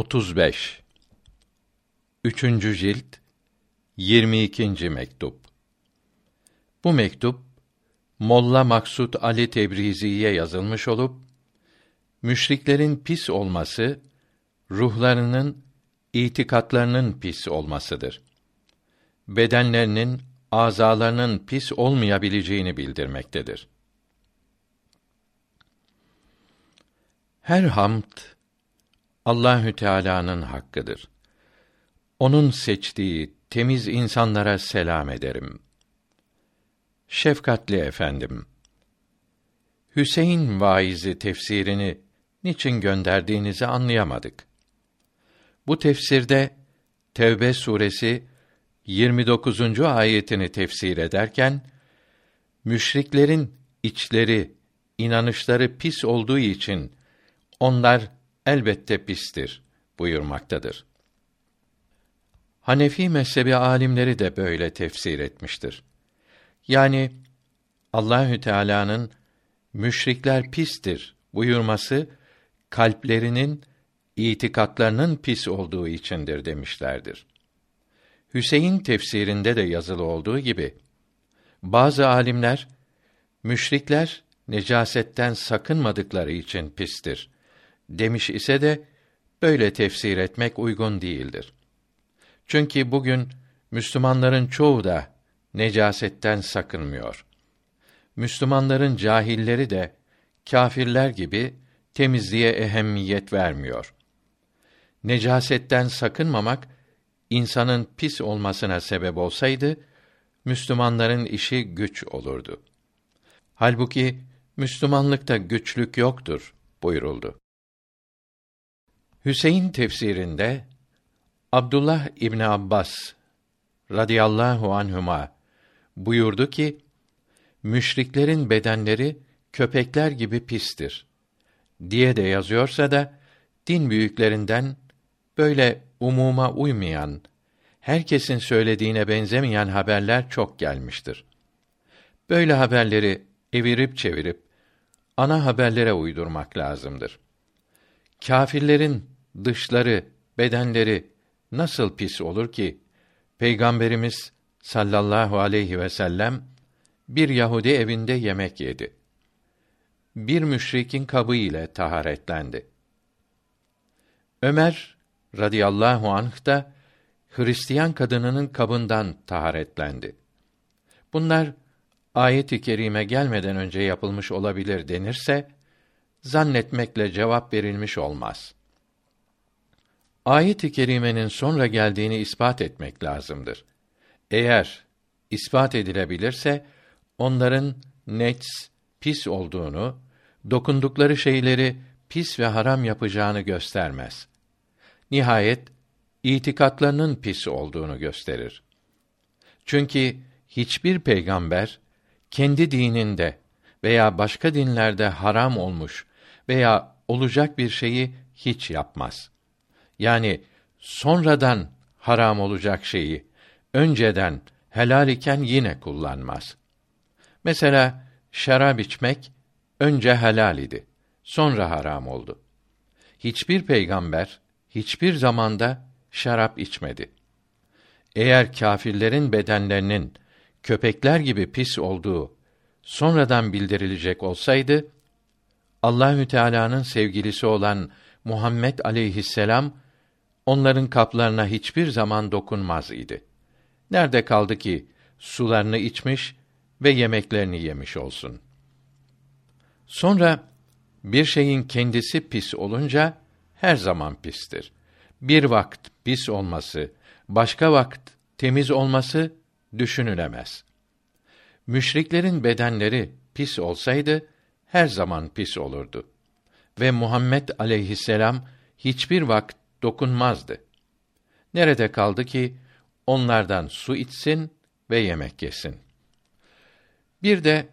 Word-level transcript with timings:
35 0.00 0.82
Üçüncü 2.24 2.76
cilt 2.76 3.16
22. 3.96 4.90
mektup 4.90 5.38
Bu 6.84 6.92
mektup 6.92 7.40
Molla 8.18 8.64
Maksut 8.64 9.24
Ali 9.24 9.50
Tebrizi'ye 9.50 10.32
yazılmış 10.32 10.88
olup 10.88 11.16
müşriklerin 12.22 12.96
pis 12.96 13.30
olması 13.30 14.00
ruhlarının 14.70 15.64
itikatlarının 16.12 17.20
pis 17.20 17.48
olmasıdır. 17.48 18.22
Bedenlerinin 19.28 20.22
azalarının 20.52 21.38
pis 21.46 21.72
olmayabileceğini 21.72 22.76
bildirmektedir. 22.76 23.68
Her 27.42 27.62
hamd 27.62 28.39
Allahü 29.24 29.72
Teala'nın 29.72 30.42
hakkıdır. 30.42 31.08
Onun 32.18 32.50
seçtiği 32.50 33.34
temiz 33.50 33.88
insanlara 33.88 34.58
selam 34.58 35.10
ederim. 35.10 35.58
Şefkatli 37.08 37.76
efendim. 37.76 38.46
Hüseyin 39.96 40.60
vaizi 40.60 41.18
tefsirini 41.18 42.00
niçin 42.44 42.80
gönderdiğinizi 42.80 43.66
anlayamadık. 43.66 44.46
Bu 45.66 45.78
tefsirde 45.78 46.60
Tevbe 47.14 47.52
suresi 47.54 48.24
29. 48.86 49.80
ayetini 49.80 50.48
tefsir 50.52 50.96
ederken 50.96 51.62
müşriklerin 52.64 53.54
içleri, 53.82 54.54
inanışları 54.98 55.78
pis 55.78 56.04
olduğu 56.04 56.38
için 56.38 56.92
onlar 57.60 58.10
elbette 58.50 59.04
pistir 59.04 59.62
buyurmaktadır. 59.98 60.84
Hanefi 62.60 63.08
mezhebi 63.08 63.56
alimleri 63.56 64.18
de 64.18 64.36
böyle 64.36 64.72
tefsir 64.72 65.18
etmiştir. 65.18 65.82
Yani 66.68 67.12
Allahü 67.92 68.40
Teala'nın 68.40 69.10
müşrikler 69.72 70.50
pistir 70.50 71.16
buyurması 71.34 72.08
kalplerinin 72.70 73.62
itikatlarının 74.16 75.16
pis 75.16 75.48
olduğu 75.48 75.88
içindir 75.88 76.44
demişlerdir. 76.44 77.26
Hüseyin 78.34 78.78
tefsirinde 78.78 79.56
de 79.56 79.62
yazılı 79.62 80.02
olduğu 80.02 80.38
gibi 80.38 80.74
bazı 81.62 82.08
alimler 82.08 82.68
müşrikler 83.42 84.22
necasetten 84.48 85.34
sakınmadıkları 85.34 86.32
için 86.32 86.70
pistir 86.70 87.30
demiş 87.90 88.30
ise 88.30 88.60
de 88.60 88.82
böyle 89.42 89.72
tefsir 89.72 90.16
etmek 90.16 90.58
uygun 90.58 91.00
değildir. 91.00 91.52
Çünkü 92.46 92.92
bugün 92.92 93.28
Müslümanların 93.70 94.46
çoğu 94.46 94.84
da 94.84 95.14
necasetten 95.54 96.40
sakınmıyor. 96.40 97.24
Müslümanların 98.16 98.96
cahilleri 98.96 99.70
de 99.70 99.92
kâfirler 100.50 101.08
gibi 101.08 101.54
temizliğe 101.94 102.50
ehemmiyet 102.50 103.32
vermiyor. 103.32 103.94
Necasetten 105.04 105.88
sakınmamak 105.88 106.68
insanın 107.30 107.88
pis 107.96 108.20
olmasına 108.20 108.80
sebep 108.80 109.16
olsaydı 109.16 109.76
Müslümanların 110.44 111.24
işi 111.24 111.64
güç 111.64 112.04
olurdu. 112.04 112.60
Halbuki 113.54 114.18
Müslümanlıkta 114.56 115.36
güçlük 115.36 115.96
yoktur 115.96 116.54
buyuruldu. 116.82 117.40
Hüseyin 119.24 119.68
tefsirinde 119.68 120.64
Abdullah 121.52 122.08
İbni 122.16 122.44
Abbas 122.46 123.12
radıyallahu 123.90 124.74
anhuma 124.74 125.32
buyurdu 125.96 126.50
ki 126.50 126.78
müşriklerin 127.62 128.50
bedenleri 128.50 129.18
köpekler 129.52 130.10
gibi 130.10 130.46
pistir 130.46 131.06
diye 131.90 132.16
de 132.16 132.22
yazıyorsa 132.22 132.90
da 132.90 133.12
din 133.66 133.90
büyüklerinden 133.90 134.76
böyle 135.38 135.80
umuma 136.00 136.52
uymayan 136.52 137.20
herkesin 137.80 138.38
söylediğine 138.38 139.08
benzemeyen 139.08 139.68
haberler 139.68 140.30
çok 140.30 140.58
gelmiştir. 140.58 141.24
Böyle 142.30 142.54
haberleri 142.54 143.22
evirip 143.52 143.96
çevirip 143.96 144.42
ana 145.16 145.44
haberlere 145.44 145.92
uydurmak 145.92 146.56
lazımdır. 146.56 147.18
Kâfirlerin 148.26 149.09
dışları, 149.44 150.04
bedenleri 150.38 151.10
nasıl 151.52 151.96
pis 151.96 152.20
olur 152.20 152.52
ki 152.52 152.80
Peygamberimiz 153.38 154.32
sallallahu 154.62 155.38
aleyhi 155.38 155.80
ve 155.80 155.88
sellem 155.88 156.42
bir 157.08 157.28
Yahudi 157.28 157.68
evinde 157.68 158.12
yemek 158.12 158.60
yedi. 158.60 158.92
Bir 160.16 160.42
müşrikin 160.42 161.04
kabı 161.04 161.36
ile 161.36 161.72
taharetlendi. 161.72 162.66
Ömer 164.42 164.96
radıyallahu 165.38 166.10
anh 166.10 166.46
da 166.46 166.72
Hristiyan 167.30 167.92
kadınının 167.92 168.46
kabından 168.46 169.16
taharetlendi. 169.26 170.16
Bunlar 171.12 171.52
ayet-i 172.14 172.60
kerime 172.60 173.04
gelmeden 173.04 173.56
önce 173.56 173.80
yapılmış 173.80 174.32
olabilir 174.32 174.88
denirse 174.88 175.48
zannetmekle 176.22 177.12
cevap 177.12 177.52
verilmiş 177.52 177.98
olmaz. 177.98 178.54
Ayet-i 180.24 180.72
kerimenin 180.72 181.28
sonra 181.28 181.66
geldiğini 181.66 182.16
ispat 182.16 182.60
etmek 182.60 183.04
lazımdır. 183.04 183.64
Eğer 184.30 184.84
ispat 185.30 185.74
edilebilirse 185.74 186.66
onların 187.18 187.74
nets 188.06 188.46
pis 189.00 189.26
olduğunu, 189.26 189.98
dokundukları 190.50 191.16
şeyleri 191.16 191.76
pis 192.08 192.38
ve 192.38 192.46
haram 192.46 192.84
yapacağını 192.84 193.40
göstermez. 193.40 194.28
Nihayet 195.10 195.68
itikatlarının 196.22 197.16
pis 197.16 197.48
olduğunu 197.48 197.98
gösterir. 197.98 198.62
Çünkü 199.64 200.16
hiçbir 200.48 201.00
peygamber 201.00 201.78
kendi 202.30 202.70
dininde 202.70 203.38
veya 203.84 204.18
başka 204.18 204.54
dinlerde 204.54 205.08
haram 205.08 205.58
olmuş 205.58 206.06
veya 206.48 206.96
olacak 207.08 207.58
bir 207.58 207.68
şeyi 207.68 208.14
hiç 208.34 208.70
yapmaz. 208.70 209.30
Yani 210.00 210.40
sonradan 210.78 211.70
haram 211.98 212.40
olacak 212.40 212.84
şeyi 212.84 213.24
önceden 213.74 214.40
helal 214.70 215.08
iken 215.08 215.42
yine 215.42 215.80
kullanmaz. 215.80 216.56
Mesela 217.44 218.06
şarap 218.32 218.80
içmek 218.80 219.32
önce 219.80 220.16
helal 220.16 220.58
idi, 220.58 220.86
sonra 221.22 221.70
haram 221.70 222.08
oldu. 222.08 222.38
Hiçbir 223.18 223.62
peygamber 223.62 224.40
hiçbir 224.70 225.14
zamanda 225.14 225.84
şarap 226.10 226.58
içmedi. 226.58 227.10
Eğer 228.16 228.52
kâfirlerin 228.52 229.32
bedenlerinin 229.32 230.14
köpekler 230.62 231.20
gibi 231.20 231.52
pis 231.52 231.78
olduğu 231.78 232.34
sonradan 232.82 233.52
bildirilecek 233.52 234.22
olsaydı 234.22 234.86
Allahü 235.82 236.28
Teala'nın 236.28 236.82
sevgilisi 236.82 237.46
olan 237.46 237.90
Muhammed 238.24 238.78
aleyhisselam 238.84 239.72
onların 240.50 240.90
kaplarına 240.90 241.46
hiçbir 241.46 241.90
zaman 241.90 242.32
dokunmaz 242.32 242.90
idi. 242.90 243.24
Nerede 243.90 244.24
kaldı 244.24 244.56
ki 244.56 244.86
sularını 245.18 245.78
içmiş 245.78 246.36
ve 246.82 246.90
yemeklerini 246.90 247.62
yemiş 247.62 247.96
olsun. 247.96 248.40
Sonra 249.86 250.44
bir 251.04 251.24
şeyin 251.24 251.62
kendisi 251.62 252.28
pis 252.28 252.54
olunca 252.54 253.18
her 253.54 253.76
zaman 253.76 254.16
pistir. 254.22 254.72
Bir 255.20 255.44
vakt 255.44 255.88
pis 256.04 256.28
olması, 256.28 256.92
başka 257.28 257.72
vakt 257.72 258.10
temiz 258.38 258.70
olması 258.70 259.32
düşünülemez. 259.78 260.64
Müşriklerin 261.66 262.44
bedenleri 262.44 263.10
pis 263.34 263.58
olsaydı 263.58 264.26
her 264.66 264.86
zaman 264.86 265.28
pis 265.28 265.58
olurdu. 265.58 266.06
Ve 266.80 266.90
Muhammed 266.90 267.48
aleyhisselam 267.58 268.48
hiçbir 268.78 269.22
vakt 269.22 269.59
dokunmazdı. 269.82 270.64
Nerede 271.54 271.92
kaldı 271.92 272.24
ki 272.24 272.56
onlardan 273.06 273.66
su 273.66 273.96
içsin 273.96 274.50
ve 274.90 274.98
yemek 274.98 275.42
yesin. 275.42 275.76
Bir 277.22 277.44
de 277.44 277.68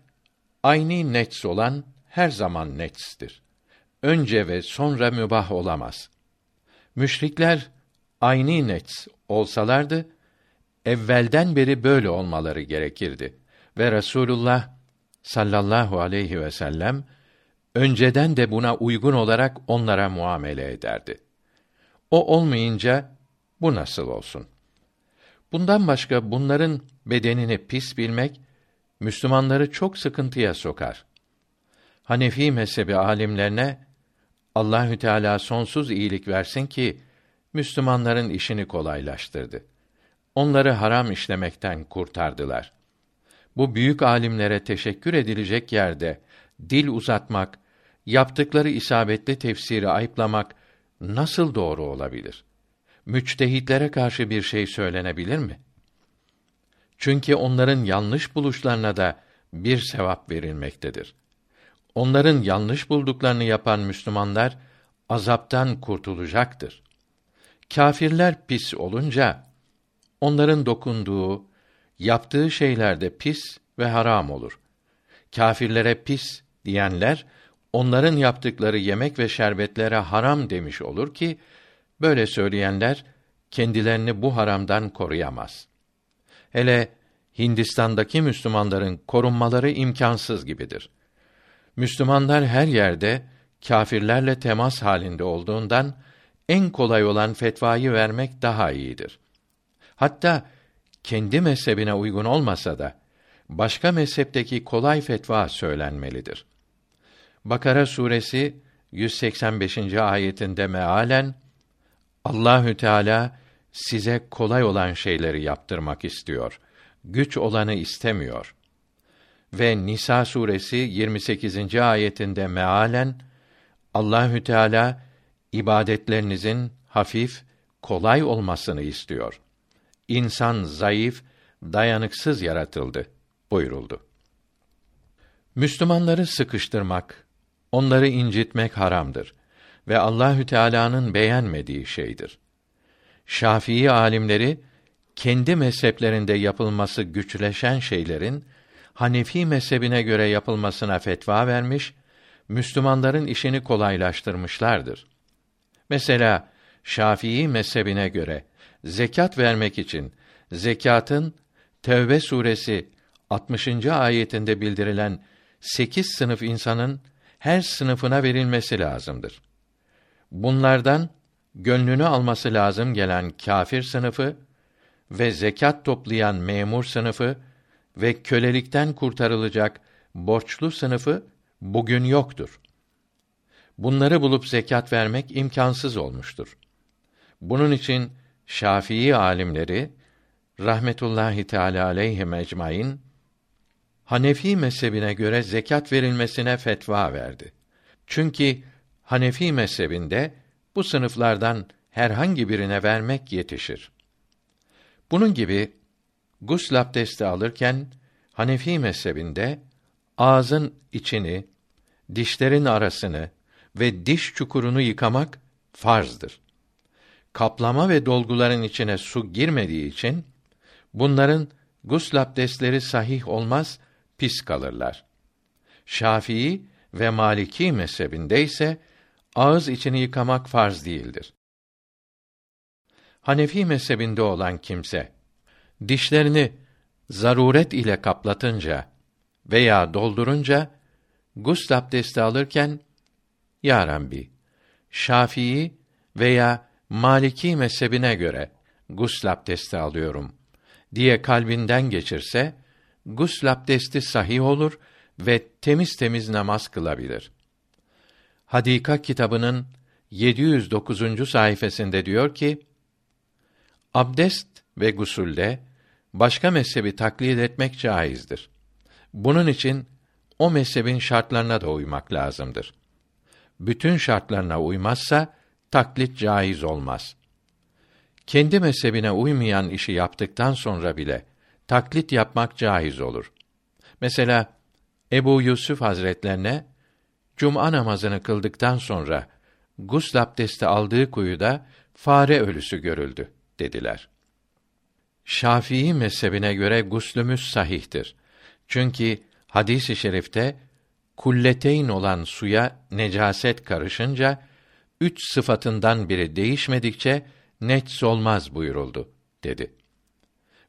aynı 0.63 1.13
nets 1.13 1.45
olan 1.45 1.83
her 2.05 2.29
zaman 2.29 2.77
netstir. 2.77 3.41
Önce 4.01 4.47
ve 4.47 4.61
sonra 4.61 5.11
mübah 5.11 5.51
olamaz. 5.51 6.09
Müşrikler 6.95 7.69
aynı 8.21 8.67
nets 8.67 9.07
olsalardı 9.29 10.09
evvelden 10.85 11.55
beri 11.55 11.83
böyle 11.83 12.09
olmaları 12.09 12.61
gerekirdi 12.61 13.37
ve 13.77 13.91
Resulullah 13.91 14.69
sallallahu 15.23 15.99
aleyhi 15.99 16.41
ve 16.41 16.51
sellem 16.51 17.03
önceden 17.75 18.37
de 18.37 18.51
buna 18.51 18.75
uygun 18.75 19.13
olarak 19.13 19.57
onlara 19.67 20.09
muamele 20.09 20.71
ederdi. 20.71 21.17
O 22.11 22.37
olmayınca 22.37 23.17
bu 23.61 23.75
nasıl 23.75 24.07
olsun? 24.07 24.47
Bundan 25.51 25.87
başka 25.87 26.31
bunların 26.31 26.81
bedenini 27.05 27.57
pis 27.67 27.97
bilmek 27.97 28.41
Müslümanları 28.99 29.71
çok 29.71 29.97
sıkıntıya 29.97 30.53
sokar. 30.53 31.05
Hanefi 32.03 32.51
mezhebi 32.51 32.95
alimlerine 32.95 33.87
Allahü 34.55 34.97
Teala 34.97 35.39
sonsuz 35.39 35.91
iyilik 35.91 36.27
versin 36.27 36.67
ki 36.67 37.01
Müslümanların 37.53 38.29
işini 38.29 38.67
kolaylaştırdı. 38.67 39.65
Onları 40.35 40.71
haram 40.71 41.11
işlemekten 41.11 41.83
kurtardılar. 41.83 42.73
Bu 43.57 43.75
büyük 43.75 44.01
alimlere 44.01 44.63
teşekkür 44.63 45.13
edilecek 45.13 45.71
yerde 45.71 46.21
dil 46.69 46.87
uzatmak, 46.87 47.59
yaptıkları 48.05 48.69
isabetli 48.69 49.39
tefsiri 49.39 49.89
ayıplamak 49.89 50.55
nasıl 51.01 51.55
doğru 51.55 51.83
olabilir? 51.83 52.43
Müçtehitlere 53.05 53.91
karşı 53.91 54.29
bir 54.29 54.41
şey 54.41 54.67
söylenebilir 54.67 55.37
mi? 55.37 55.59
Çünkü 56.97 57.35
onların 57.35 57.83
yanlış 57.83 58.35
buluşlarına 58.35 58.97
da 58.97 59.19
bir 59.53 59.79
sevap 59.79 60.31
verilmektedir. 60.31 61.15
Onların 61.95 62.41
yanlış 62.41 62.89
bulduklarını 62.89 63.43
yapan 63.43 63.79
Müslümanlar 63.79 64.57
azaptan 65.09 65.81
kurtulacaktır. 65.81 66.83
Kâfirler 67.75 68.47
pis 68.47 68.73
olunca 68.73 69.43
onların 70.21 70.65
dokunduğu, 70.65 71.45
yaptığı 71.99 72.51
şeylerde 72.51 73.17
pis 73.17 73.57
ve 73.79 73.87
haram 73.87 74.31
olur. 74.31 74.59
Kâfirlere 75.35 75.95
pis 76.03 76.41
diyenler 76.65 77.25
onların 77.73 78.15
yaptıkları 78.17 78.77
yemek 78.77 79.19
ve 79.19 79.29
şerbetlere 79.29 79.97
haram 79.97 80.49
demiş 80.49 80.81
olur 80.81 81.13
ki 81.13 81.37
böyle 82.01 82.27
söyleyenler 82.27 83.05
kendilerini 83.51 84.21
bu 84.21 84.37
haramdan 84.37 84.89
koruyamaz. 84.89 85.67
Hele 86.51 86.89
Hindistan'daki 87.37 88.21
Müslümanların 88.21 89.01
korunmaları 89.07 89.69
imkansız 89.69 90.45
gibidir. 90.45 90.89
Müslümanlar 91.75 92.45
her 92.45 92.67
yerde 92.67 93.23
kâfirlerle 93.67 94.39
temas 94.39 94.81
halinde 94.81 95.23
olduğundan 95.23 95.95
en 96.49 96.69
kolay 96.69 97.05
olan 97.05 97.33
fetvayı 97.33 97.91
vermek 97.93 98.41
daha 98.41 98.71
iyidir. 98.71 99.19
Hatta 99.95 100.45
kendi 101.03 101.41
mezhebine 101.41 101.93
uygun 101.93 102.25
olmasa 102.25 102.79
da 102.79 102.97
başka 103.49 103.91
mezhepteki 103.91 104.63
kolay 104.63 105.01
fetva 105.01 105.49
söylenmelidir. 105.49 106.45
Bakara 107.49 107.85
suresi 107.85 108.57
185. 108.91 109.93
ayetinde 109.93 110.67
mealen 110.67 111.35
Allahü 112.25 112.77
Teala 112.77 113.39
size 113.71 114.27
kolay 114.31 114.63
olan 114.63 114.93
şeyleri 114.93 115.41
yaptırmak 115.41 116.05
istiyor. 116.05 116.59
Güç 117.03 117.37
olanı 117.37 117.73
istemiyor. 117.73 118.55
Ve 119.53 119.85
Nisa 119.85 120.25
suresi 120.25 120.75
28. 120.75 121.75
ayetinde 121.75 122.47
mealen 122.47 123.21
Allahü 123.93 124.43
Teala 124.43 125.01
ibadetlerinizin 125.51 126.71
hafif, 126.87 127.43
kolay 127.81 128.23
olmasını 128.23 128.81
istiyor. 128.81 129.39
İnsan 130.07 130.63
zayıf, 130.63 131.23
dayanıksız 131.63 132.41
yaratıldı 132.41 133.07
buyuruldu. 133.51 134.01
Müslümanları 135.55 136.25
sıkıştırmak, 136.25 137.26
onları 137.71 138.07
incitmek 138.07 138.77
haramdır 138.77 139.33
ve 139.87 139.97
Allahü 139.97 140.45
Teala'nın 140.45 141.13
beğenmediği 141.13 141.85
şeydir. 141.85 142.37
Şafii 143.25 143.91
alimleri 143.91 144.59
kendi 145.15 145.55
mezheplerinde 145.55 146.33
yapılması 146.33 147.03
güçleşen 147.03 147.79
şeylerin 147.79 148.45
Hanefi 148.93 149.45
mezhebine 149.45 150.01
göre 150.01 150.23
yapılmasına 150.23 150.99
fetva 150.99 151.47
vermiş, 151.47 151.93
Müslümanların 152.47 153.27
işini 153.27 153.63
kolaylaştırmışlardır. 153.63 155.07
Mesela 155.89 156.49
Şafii 156.83 157.47
mezhebine 157.47 158.09
göre 158.09 158.43
zekat 158.83 159.37
vermek 159.37 159.77
için 159.77 160.13
zekatın 160.51 161.33
Tevbe 161.81 162.19
suresi 162.19 162.89
60. 163.29 163.85
ayetinde 163.85 164.61
bildirilen 164.61 165.23
sekiz 165.59 166.07
sınıf 166.07 166.41
insanın 166.41 167.01
her 167.39 167.61
sınıfına 167.61 168.23
verilmesi 168.23 168.79
lazımdır. 168.79 169.41
Bunlardan 170.31 171.09
gönlünü 171.55 172.05
alması 172.05 172.53
lazım 172.53 172.93
gelen 172.93 173.29
kâfir 173.29 173.83
sınıfı 173.83 174.35
ve 175.11 175.31
zekat 175.31 175.85
toplayan 175.85 176.35
memur 176.35 176.83
sınıfı 176.83 177.37
ve 177.97 178.21
kölelikten 178.23 178.93
kurtarılacak 178.93 179.81
borçlu 180.15 180.71
sınıfı 180.71 181.23
bugün 181.61 182.03
yoktur. 182.03 182.59
Bunları 183.77 184.21
bulup 184.21 184.47
zekat 184.47 184.93
vermek 184.93 185.37
imkansız 185.37 185.97
olmuştur. 185.97 186.57
Bunun 187.41 187.71
için 187.71 188.11
Şafii 188.47 189.15
alimleri 189.15 189.89
rahmetullahi 190.59 191.47
teala 191.47 191.85
aleyhi 191.85 192.25
ecmaîn 192.35 193.06
Hanefi 194.07 194.55
mezhebine 194.55 195.13
göre 195.13 195.43
zekat 195.43 195.91
verilmesine 195.91 196.57
fetva 196.57 197.13
verdi. 197.13 197.51
Çünkü 198.07 198.57
Hanefi 199.03 199.51
mezhebinde 199.51 200.33
bu 200.75 200.83
sınıflardan 200.83 201.65
herhangi 201.91 202.49
birine 202.49 202.83
vermek 202.83 203.33
yetişir. 203.33 203.91
Bunun 205.11 205.33
gibi 205.33 205.71
gusl 206.41 206.75
abdesti 206.75 207.25
alırken 207.25 207.87
Hanefi 208.33 208.79
mezhebinde 208.79 209.59
ağzın 210.17 210.73
içini, 210.93 211.45
dişlerin 212.15 212.65
arasını 212.65 213.29
ve 213.75 214.05
diş 214.05 214.33
çukurunu 214.33 214.81
yıkamak 214.81 215.39
farzdır. 215.73 216.39
Kaplama 217.33 217.89
ve 217.89 218.05
dolguların 218.05 218.63
içine 218.63 218.97
su 218.97 219.33
girmediği 219.33 219.87
için 219.87 220.25
bunların 220.93 221.47
gusl 221.83 222.15
abdestleri 222.15 222.81
sahih 222.81 223.27
olmaz, 223.27 223.79
pis 224.17 224.41
kalırlar. 224.41 225.05
Şafii 225.85 226.65
ve 226.93 227.09
Maliki 227.09 227.71
mezhebinde 227.71 228.43
ise 228.43 228.77
ağız 229.35 229.69
içini 229.69 229.99
yıkamak 229.99 230.49
farz 230.49 230.85
değildir. 230.85 231.33
Hanefi 233.21 233.65
mezhebinde 233.65 234.21
olan 234.21 234.57
kimse 234.57 235.11
dişlerini 235.87 236.53
zaruret 237.09 237.73
ile 237.73 238.01
kaplatınca 238.01 238.89
veya 239.45 239.93
doldurunca 239.93 240.71
gusl 241.35 241.73
abdesti 241.73 242.21
alırken 242.21 242.79
ya 243.63 243.87
Rabbi 243.87 244.29
Şafii 244.91 245.73
veya 246.15 246.67
Maliki 246.89 247.55
mezhebine 247.55 248.15
göre 248.15 248.51
gusl 248.89 249.27
abdesti 249.27 249.77
alıyorum 249.77 250.35
diye 250.95 251.21
kalbinden 251.21 251.89
geçirse 251.89 252.55
gusl 253.07 253.47
abdesti 253.47 254.01
sahih 254.01 254.41
olur 254.41 254.79
ve 255.19 255.47
temiz 255.61 255.95
temiz 255.95 256.29
namaz 256.29 256.67
kılabilir. 256.67 257.31
Hadika 258.45 259.01
kitabının 259.01 259.65
709. 260.11 261.29
sayfasında 261.29 262.05
diyor 262.05 262.35
ki: 262.35 262.59
Abdest 263.93 264.47
ve 264.77 264.91
gusulde 264.91 265.59
başka 266.13 266.51
mezhebi 266.51 266.95
taklit 266.95 267.39
etmek 267.39 267.79
caizdir. 267.79 268.49
Bunun 269.13 269.47
için 269.47 269.85
o 270.39 270.51
mezhebin 270.51 270.99
şartlarına 270.99 271.61
da 271.61 271.71
uymak 271.71 272.13
lazımdır. 272.13 272.73
Bütün 273.59 273.97
şartlarına 273.97 274.61
uymazsa 274.61 275.33
taklit 275.71 276.17
caiz 276.17 276.63
olmaz. 276.63 277.15
Kendi 278.27 278.59
mezhebine 278.59 279.11
uymayan 279.11 279.69
işi 279.69 279.91
yaptıktan 279.91 280.53
sonra 280.53 280.97
bile 280.97 281.25
taklit 281.67 282.11
yapmak 282.11 282.57
caiz 282.57 282.99
olur. 283.01 283.31
Mesela 284.01 284.53
Ebu 285.11 285.41
Yusuf 285.41 285.81
Hazretlerine 285.81 286.65
cuma 287.37 287.71
namazını 287.71 288.23
kıldıktan 288.23 288.77
sonra 288.77 289.27
gusl 289.79 290.17
abdesti 290.17 290.65
aldığı 290.65 291.11
kuyuda 291.11 291.65
fare 291.93 292.39
ölüsü 292.39 292.77
görüldü 292.77 293.31
dediler. 293.59 294.09
Şafii 295.25 295.93
mezhebine 295.93 296.53
göre 296.53 296.81
guslümüz 296.81 297.49
sahihtir. 297.49 298.15
Çünkü 298.67 299.19
hadis-i 299.47 299.95
şerifte 299.95 300.59
kulleteyn 301.17 301.87
olan 301.87 302.23
suya 302.23 302.79
necaset 302.91 303.63
karışınca 303.63 304.41
üç 305.01 305.33
sıfatından 305.33 306.09
biri 306.09 306.35
değişmedikçe 306.35 307.25
nets 307.61 308.03
olmaz 308.03 308.55
buyuruldu 308.55 309.09
dedi. 309.43 309.73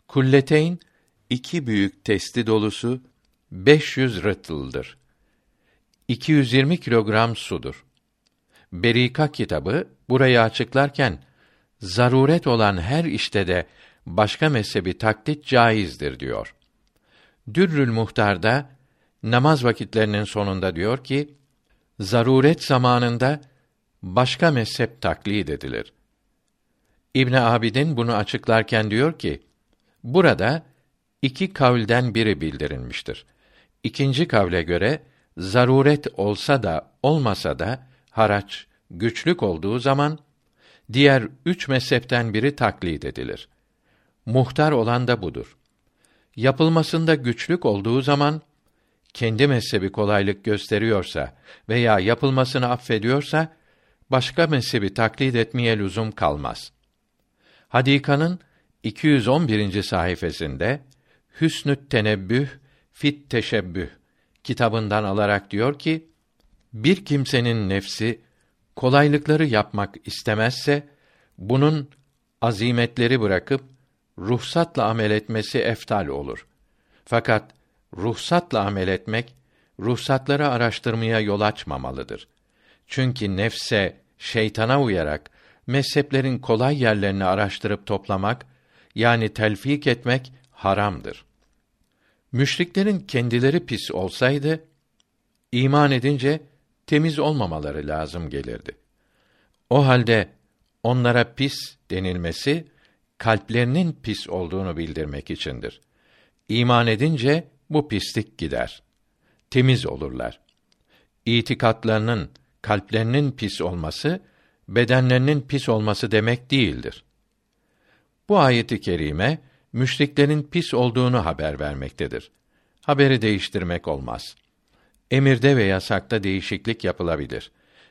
Kulleteyn 0.08 0.78
iki 1.30 1.66
büyük 1.66 2.04
testi 2.04 2.46
dolusu 2.46 3.00
500 3.52 4.22
rıtıldır. 4.22 4.98
220 6.08 6.80
kilogram 6.80 7.36
sudur. 7.36 7.84
Berika 8.72 9.32
kitabı 9.32 9.88
burayı 10.08 10.42
açıklarken 10.42 11.22
zaruret 11.80 12.46
olan 12.46 12.80
her 12.80 13.04
işte 13.04 13.46
de 13.46 13.66
başka 14.06 14.48
mezhebi 14.48 14.98
taklit 14.98 15.46
caizdir 15.46 16.20
diyor. 16.20 16.54
Dürrül 17.54 17.90
Muhtar'da 17.90 18.70
namaz 19.22 19.64
vakitlerinin 19.64 20.24
sonunda 20.24 20.76
diyor 20.76 21.04
ki, 21.04 21.34
zaruret 22.00 22.64
zamanında 22.64 23.40
başka 24.02 24.50
mezhep 24.50 25.00
taklid 25.00 25.48
edilir. 25.48 25.92
İbn 27.14 27.32
Abidin 27.32 27.96
bunu 27.96 28.14
açıklarken 28.14 28.90
diyor 28.90 29.18
ki, 29.18 29.42
burada 30.04 30.62
iki 31.22 31.52
kavlden 31.52 32.14
biri 32.14 32.40
bildirilmiştir. 32.40 33.26
İkinci 33.82 34.28
kavle 34.28 34.62
göre 34.62 35.02
zaruret 35.36 36.06
olsa 36.16 36.62
da 36.62 36.90
olmasa 37.02 37.58
da 37.58 37.86
haraç 38.10 38.66
güçlük 38.90 39.42
olduğu 39.42 39.78
zaman 39.78 40.18
diğer 40.92 41.28
üç 41.46 41.68
mezhepten 41.68 42.34
biri 42.34 42.56
taklid 42.56 43.02
edilir. 43.02 43.48
Muhtar 44.26 44.72
olan 44.72 45.08
da 45.08 45.22
budur. 45.22 45.56
Yapılmasında 46.36 47.14
güçlük 47.14 47.64
olduğu 47.64 48.02
zaman 48.02 48.42
kendi 49.14 49.46
mezhebi 49.46 49.92
kolaylık 49.92 50.44
gösteriyorsa 50.44 51.34
veya 51.68 51.98
yapılmasını 51.98 52.68
affediyorsa 52.70 53.56
başka 54.10 54.46
mezhebi 54.46 54.94
taklit 54.94 55.34
etmeye 55.34 55.78
lüzum 55.78 56.12
kalmaz. 56.12 56.72
Hadika'nın 57.68 58.40
211. 58.82 59.82
sayfasında 59.82 60.80
Hüsnü 61.40 61.88
Tenebbüh 61.88 62.48
fit 62.92 63.30
teşebbüh 63.30 63.88
kitabından 64.44 65.04
alarak 65.04 65.50
diyor 65.50 65.78
ki 65.78 66.06
bir 66.72 67.04
kimsenin 67.04 67.68
nefsi 67.68 68.20
kolaylıkları 68.76 69.46
yapmak 69.46 69.94
istemezse 70.04 70.88
bunun 71.38 71.88
azimetleri 72.40 73.20
bırakıp 73.20 73.62
ruhsatla 74.18 74.84
amel 74.84 75.10
etmesi 75.10 75.58
eftal 75.58 76.06
olur. 76.06 76.46
Fakat 77.04 77.50
ruhsatla 77.96 78.60
amel 78.60 78.88
etmek 78.88 79.34
ruhsatları 79.80 80.48
araştırmaya 80.48 81.20
yol 81.20 81.40
açmamalıdır. 81.40 82.28
Çünkü 82.86 83.36
nefse, 83.36 83.96
şeytana 84.18 84.82
uyarak 84.82 85.30
mezheplerin 85.66 86.38
kolay 86.38 86.82
yerlerini 86.82 87.24
araştırıp 87.24 87.86
toplamak 87.86 88.46
yani 88.94 89.28
telfik 89.28 89.86
etmek 89.86 90.32
haramdır. 90.58 91.24
Müşriklerin 92.32 93.00
kendileri 93.00 93.66
pis 93.66 93.90
olsaydı 93.90 94.64
iman 95.52 95.90
edince 95.90 96.40
temiz 96.86 97.18
olmamaları 97.18 97.88
lazım 97.88 98.30
gelirdi. 98.30 98.76
O 99.70 99.86
halde 99.86 100.28
onlara 100.82 101.34
pis 101.34 101.54
denilmesi 101.90 102.64
kalplerinin 103.18 103.98
pis 104.02 104.28
olduğunu 104.28 104.76
bildirmek 104.76 105.30
içindir. 105.30 105.80
İman 106.48 106.86
edince 106.86 107.44
bu 107.70 107.88
pislik 107.88 108.38
gider. 108.38 108.82
Temiz 109.50 109.86
olurlar. 109.86 110.40
İtikatlarının, 111.26 112.30
kalplerinin 112.62 113.32
pis 113.32 113.60
olması 113.60 114.20
bedenlerinin 114.68 115.40
pis 115.40 115.68
olması 115.68 116.10
demek 116.10 116.50
değildir. 116.50 117.04
Bu 118.28 118.38
ayeti 118.38 118.80
kerime 118.80 119.38
müşriklerin 119.72 120.42
pis 120.42 120.74
olduğunu 120.74 121.24
haber 121.24 121.60
vermektedir. 121.60 122.30
Haberi 122.82 123.22
değiştirmek 123.22 123.88
olmaz. 123.88 124.36
Emirde 125.10 125.56
ve 125.56 125.64
yasakta 125.64 126.22
değişiklik 126.22 126.84
yapılabilir. 126.84 127.50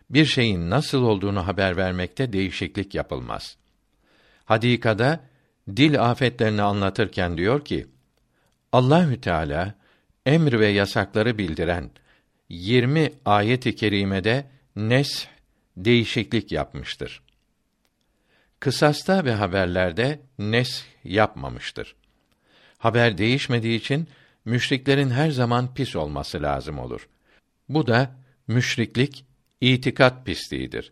Bir 0.09 0.25
şeyin 0.25 0.69
nasıl 0.69 1.03
olduğunu 1.03 1.47
haber 1.47 1.77
vermekte 1.77 2.33
değişiklik 2.33 2.95
yapılmaz. 2.95 3.57
Hadikada 4.45 5.19
dil 5.75 6.01
afetlerini 6.01 6.61
anlatırken 6.61 7.37
diyor 7.37 7.65
ki: 7.65 7.87
Allahü 8.71 9.21
Teala 9.21 9.75
emr 10.25 10.59
ve 10.59 10.67
yasakları 10.67 11.37
bildiren 11.37 11.91
20 12.49 13.13
ayet-i 13.25 13.75
kerimede 13.75 14.45
nes 14.75 15.27
değişiklik 15.77 16.51
yapmıştır. 16.51 17.26
Kısasta 18.59 19.25
ve 19.25 19.33
haberlerde 19.33 20.19
nes 20.39 20.83
yapmamıştır. 21.03 21.95
Haber 22.77 23.17
değişmediği 23.17 23.79
için 23.79 24.07
müşriklerin 24.45 25.09
her 25.09 25.31
zaman 25.31 25.73
pis 25.73 25.95
olması 25.95 26.41
lazım 26.41 26.79
olur. 26.79 27.07
Bu 27.69 27.87
da 27.87 28.15
müşriklik 28.47 29.25
itikat 29.61 30.25
pisliğidir. 30.25 30.91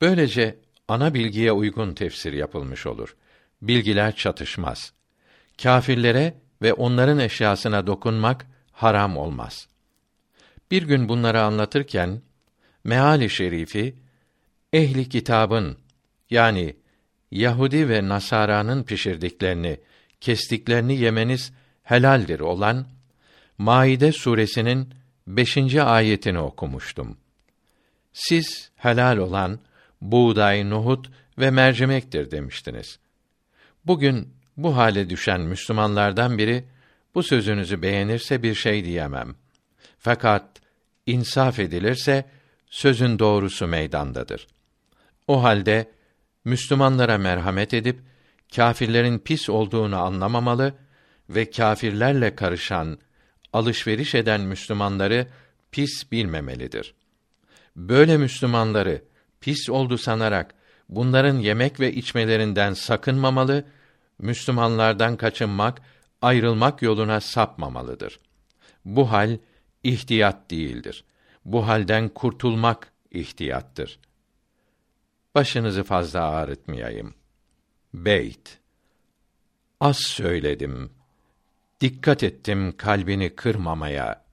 Böylece 0.00 0.58
ana 0.88 1.14
bilgiye 1.14 1.52
uygun 1.52 1.94
tefsir 1.94 2.32
yapılmış 2.32 2.86
olur. 2.86 3.16
Bilgiler 3.62 4.16
çatışmaz. 4.16 4.92
Kâfirlere 5.62 6.34
ve 6.62 6.72
onların 6.72 7.18
eşyasına 7.18 7.86
dokunmak 7.86 8.46
haram 8.72 9.16
olmaz. 9.16 9.68
Bir 10.70 10.82
gün 10.82 11.08
bunları 11.08 11.42
anlatırken 11.42 12.22
meali 12.84 13.30
şerifi 13.30 13.94
ehli 14.72 15.08
kitabın 15.08 15.78
yani 16.30 16.76
Yahudi 17.30 17.88
ve 17.88 18.08
Nasara'nın 18.08 18.82
pişirdiklerini, 18.82 19.80
kestiklerini 20.20 20.96
yemeniz 20.96 21.52
helaldir 21.82 22.40
olan 22.40 22.86
Maide 23.58 24.12
suresinin 24.12 24.94
beşinci 25.26 25.82
ayetini 25.82 26.38
okumuştum. 26.38 27.16
Siz 28.12 28.70
helal 28.76 29.16
olan 29.16 29.58
buğday, 30.00 30.70
nohut 30.70 31.10
ve 31.38 31.50
mercimektir 31.50 32.30
demiştiniz. 32.30 32.98
Bugün 33.84 34.28
bu 34.56 34.76
hale 34.76 35.10
düşen 35.10 35.40
Müslümanlardan 35.40 36.38
biri 36.38 36.64
bu 37.14 37.22
sözünüzü 37.22 37.82
beğenirse 37.82 38.42
bir 38.42 38.54
şey 38.54 38.84
diyemem. 38.84 39.34
Fakat 39.98 40.44
insaf 41.06 41.58
edilirse 41.58 42.24
sözün 42.70 43.18
doğrusu 43.18 43.66
meydandadır. 43.66 44.46
O 45.26 45.42
halde 45.42 45.90
Müslümanlara 46.48 47.18
merhamet 47.18 47.74
edip 47.74 48.00
kâfirlerin 48.56 49.18
pis 49.18 49.48
olduğunu 49.48 49.96
anlamamalı 49.96 50.74
ve 51.28 51.50
kâfirlerle 51.50 52.34
karışan, 52.34 52.98
alışveriş 53.52 54.14
eden 54.14 54.40
Müslümanları 54.40 55.26
pis 55.72 56.12
bilmemelidir. 56.12 56.94
Böyle 57.76 58.16
Müslümanları 58.16 59.02
pis 59.40 59.70
oldu 59.70 59.98
sanarak 59.98 60.54
bunların 60.88 61.38
yemek 61.38 61.80
ve 61.80 61.92
içmelerinden 61.92 62.74
sakınmamalı, 62.74 63.64
Müslümanlardan 64.18 65.16
kaçınmak, 65.16 65.82
ayrılmak 66.22 66.82
yoluna 66.82 67.20
sapmamalıdır. 67.20 68.20
Bu 68.84 69.12
hal 69.12 69.38
ihtiyat 69.82 70.50
değildir. 70.50 71.04
Bu 71.44 71.68
halden 71.68 72.08
kurtulmak 72.08 72.92
ihtiyattır. 73.10 73.98
Başınızı 75.34 75.84
fazla 75.84 76.20
ağrıtmayayım. 76.20 77.14
Beyt 77.94 78.58
Az 79.80 79.98
söyledim. 79.98 80.92
Dikkat 81.80 82.22
ettim 82.22 82.76
kalbini 82.76 83.36
kırmamaya. 83.36 84.24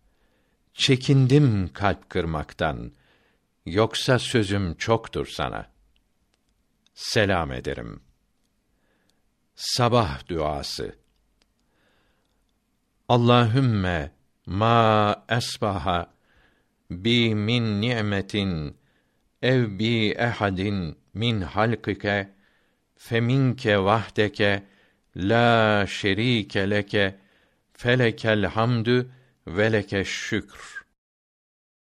Çekindim 0.74 1.74
kalp 1.74 2.10
kırmaktan. 2.10 2.92
Yoksa 3.66 4.20
sözüm 4.20 4.76
çoktur 4.76 5.28
sana. 5.28 5.72
Selam 6.94 7.52
ederim. 7.52 8.02
Sabah 9.56 10.28
duası. 10.28 10.96
Allahümme 13.10 14.12
ma 14.46 15.26
esbaha 15.30 16.14
bi 16.90 17.36
min 17.36 17.82
ni'metin 17.82 18.78
ev 19.52 19.80
bi 19.80 20.14
ehadin 20.28 20.96
min 21.14 21.42
halkike 21.42 22.18
feminke 22.98 23.76
vahdeke 23.88 24.64
la 25.16 25.86
şerike 25.88 26.70
leke 26.70 27.16
felekel 27.74 28.46
hamdü 28.46 29.12
ve 29.48 29.72
leke 29.72 30.04
şükr 30.06 30.85